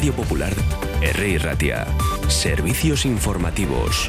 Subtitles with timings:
[0.00, 0.54] Radio Popular,
[1.02, 1.38] R.
[1.40, 1.86] Ratia.
[2.26, 4.08] Servicios informativos.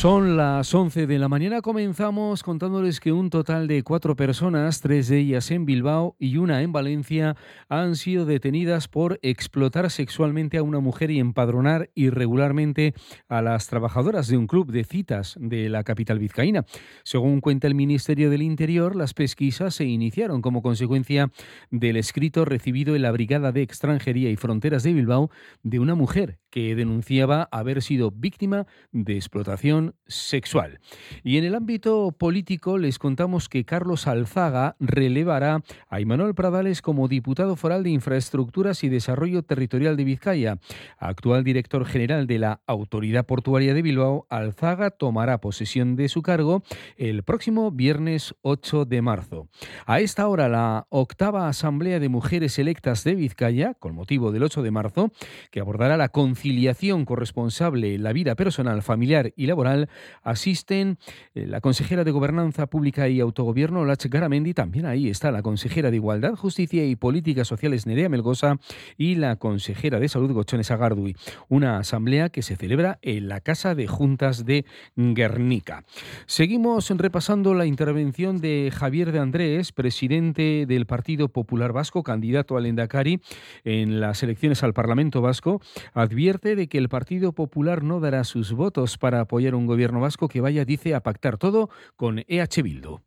[0.00, 1.60] Son las 11 de la mañana.
[1.60, 6.62] Comenzamos contándoles que un total de cuatro personas, tres de ellas en Bilbao y una
[6.62, 7.36] en Valencia,
[7.68, 12.94] han sido detenidas por explotar sexualmente a una mujer y empadronar irregularmente
[13.28, 16.64] a las trabajadoras de un club de citas de la capital vizcaína.
[17.04, 21.30] Según cuenta el Ministerio del Interior, las pesquisas se iniciaron como consecuencia
[21.70, 25.30] del escrito recibido en la Brigada de Extranjería y Fronteras de Bilbao
[25.62, 30.80] de una mujer que denunciaba haber sido víctima de explotación sexual.
[31.22, 37.08] Y en el ámbito político les contamos que Carlos Alzaga relevará a Imanuel Pradales como
[37.08, 40.58] diputado foral de Infraestructuras y Desarrollo Territorial de Vizcaya.
[40.98, 46.62] Actual director general de la Autoridad Portuaria de Bilbao, Alzaga tomará posesión de su cargo
[46.96, 49.48] el próximo viernes 8 de marzo.
[49.86, 54.62] A esta hora, la octava Asamblea de Mujeres Electas de Vizcaya, con motivo del 8
[54.62, 55.12] de marzo,
[55.50, 59.79] que abordará la conciliación corresponsable la vida personal, familiar y laboral,
[60.22, 60.98] asisten
[61.34, 65.90] eh, la consejera de Gobernanza Pública y Autogobierno, Lach Garamendi, también ahí está la consejera
[65.90, 68.58] de Igualdad, Justicia y Políticas Sociales, Nerea Melgosa,
[68.96, 71.16] y la consejera de Salud, Gochones Agardui.
[71.48, 74.64] Una asamblea que se celebra en la Casa de Juntas de
[74.96, 75.84] Guernica.
[76.26, 82.66] Seguimos repasando la intervención de Javier de Andrés, presidente del Partido Popular Vasco, candidato al
[82.66, 83.20] Endacari
[83.64, 85.60] en las elecciones al Parlamento Vasco,
[85.94, 90.28] advierte de que el Partido Popular no dará sus votos para apoyar un gobierno vasco
[90.28, 93.00] que vaya, dice, a pactar todo con EH Bildu.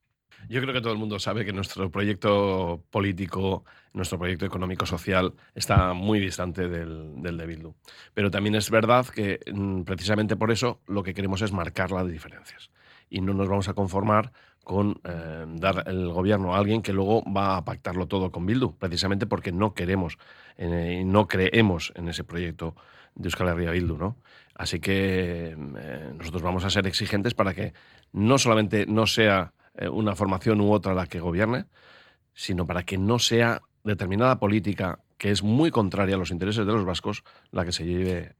[0.49, 5.93] Yo creo que todo el mundo sabe que nuestro proyecto político, nuestro proyecto económico-social está
[5.93, 7.73] muy distante del, de Bildu.
[8.13, 12.09] Pero también es verdad que mm, precisamente por eso lo que queremos es marcar las
[12.09, 12.71] diferencias.
[13.09, 14.31] Y no nos vamos a conformar
[14.63, 18.77] con eh, dar el gobierno a alguien que luego va a pactarlo todo con Bildu,
[18.77, 20.17] precisamente porque no queremos
[20.57, 22.75] y eh, no creemos en ese proyecto
[23.15, 24.17] de Euskal Herria Bildu, ¿no?
[24.55, 27.73] Así que eh, nosotros vamos a ser exigentes para que
[28.11, 31.65] no solamente no sea eh, una formación u otra la que gobierne,
[32.33, 36.71] sino para que no sea determinada política que es muy contraria a los intereses de
[36.71, 38.35] los vascos la que se lleve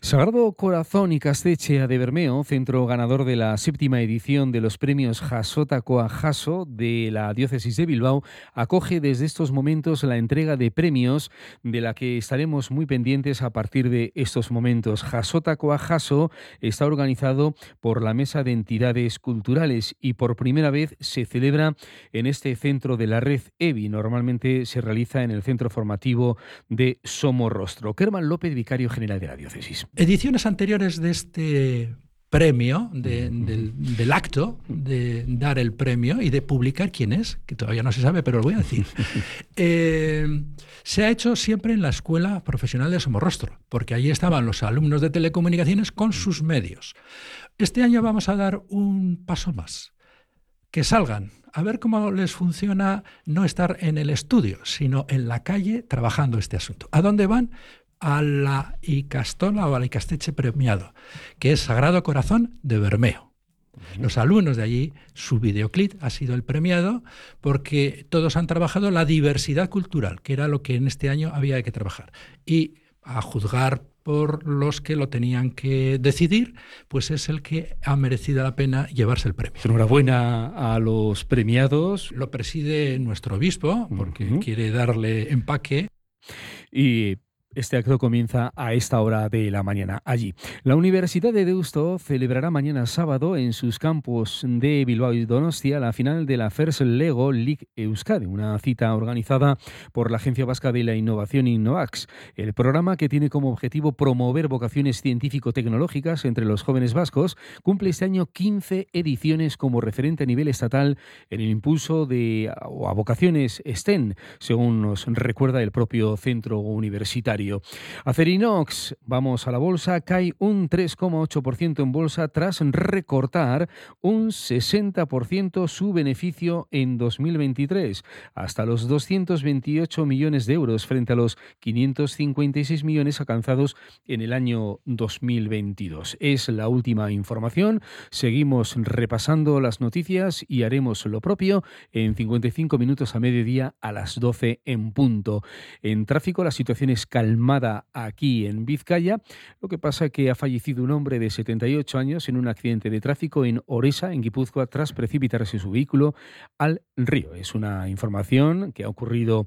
[0.00, 5.20] Sagrado Corazón y Castechea de Bermeo, centro ganador de la séptima edición de los premios
[5.20, 8.22] Jasota Coajaso de la diócesis de Bilbao,
[8.52, 11.30] acoge desde estos momentos la entrega de premios
[11.62, 15.02] de la que estaremos muy pendientes a partir de estos momentos.
[15.02, 16.30] Jasota Coajaso
[16.60, 21.76] está organizado por la Mesa de Entidades Culturales y por primera vez se celebra
[22.12, 23.88] en este centro de la red EVI.
[23.88, 26.36] Normalmente se realiza en el centro formativo
[26.68, 27.94] de Somorrostro.
[27.94, 29.83] Kerman López, vicario general de la diócesis.
[29.96, 31.94] Ediciones anteriores de este
[32.34, 37.54] premio, de, del, del, acto de dar el premio y de publicar quién es, que
[37.54, 38.84] todavía no se sabe, pero lo voy a decir,
[39.56, 40.42] eh,
[40.82, 45.00] se ha hecho siempre en la Escuela Profesional de Somorrostro, porque allí estaban los alumnos
[45.00, 46.94] de telecomunicaciones con sus medios.
[47.56, 49.92] Este año vamos a dar un paso más,
[50.72, 55.44] que salgan a ver cómo les funciona no estar en el estudio, sino en la
[55.44, 56.88] calle trabajando este asunto.
[56.90, 57.52] ¿A dónde van?
[58.04, 60.92] A la Icastola o a la Icasteche premiado,
[61.38, 63.32] que es Sagrado Corazón de Bermeo.
[63.98, 67.02] Los alumnos de allí, su videoclip ha sido el premiado
[67.40, 71.62] porque todos han trabajado la diversidad cultural, que era lo que en este año había
[71.62, 72.12] que trabajar.
[72.44, 76.54] Y a juzgar por los que lo tenían que decidir,
[76.88, 79.62] pues es el que ha merecido la pena llevarse el premio.
[79.64, 82.12] Enhorabuena a los premiados.
[82.12, 84.44] Lo preside nuestro obispo, porque uh -huh.
[84.44, 85.88] quiere darle empaque.
[86.70, 87.16] Y
[87.54, 90.34] este acto comienza a esta hora de la mañana allí.
[90.62, 95.92] La Universidad de Deusto celebrará mañana sábado en sus campos de Bilbao y Donostia la
[95.92, 99.58] final de la First Lego League Euskadi, una cita organizada
[99.92, 102.08] por la Agencia Vasca de la Innovación Innovax.
[102.34, 108.04] El programa, que tiene como objetivo promover vocaciones científico-tecnológicas entre los jóvenes vascos, cumple este
[108.04, 110.98] año 15 ediciones como referente a nivel estatal
[111.30, 117.43] en el impulso de a vocaciones STEM, según nos recuerda el propio centro universitario.
[118.04, 123.68] Acerinox, vamos a la bolsa, cae un 3,8% en bolsa tras recortar
[124.00, 128.02] un 60% su beneficio en 2023,
[128.34, 133.76] hasta los 228 millones de euros frente a los 556 millones alcanzados
[134.06, 136.16] en el año 2022.
[136.20, 137.80] Es la última información.
[138.10, 141.62] Seguimos repasando las noticias y haremos lo propio
[141.92, 145.42] en 55 minutos a mediodía a las 12 en punto.
[145.82, 149.18] En tráfico la situación es calmada Almada, aquí en Vizcaya.
[149.60, 152.90] Lo que pasa es que ha fallecido un hombre de 78 años en un accidente
[152.90, 156.14] de tráfico en Oresa, en Guipúzcoa, tras precipitarse su vehículo
[156.58, 157.34] al río.
[157.34, 159.46] Es una información que ha ocurrido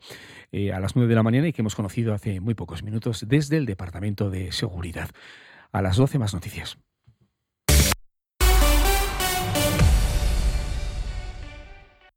[0.51, 3.25] eh, a las 9 de la mañana y que hemos conocido hace muy pocos minutos
[3.27, 5.09] desde el Departamento de Seguridad.
[5.71, 6.77] A las 12 más noticias.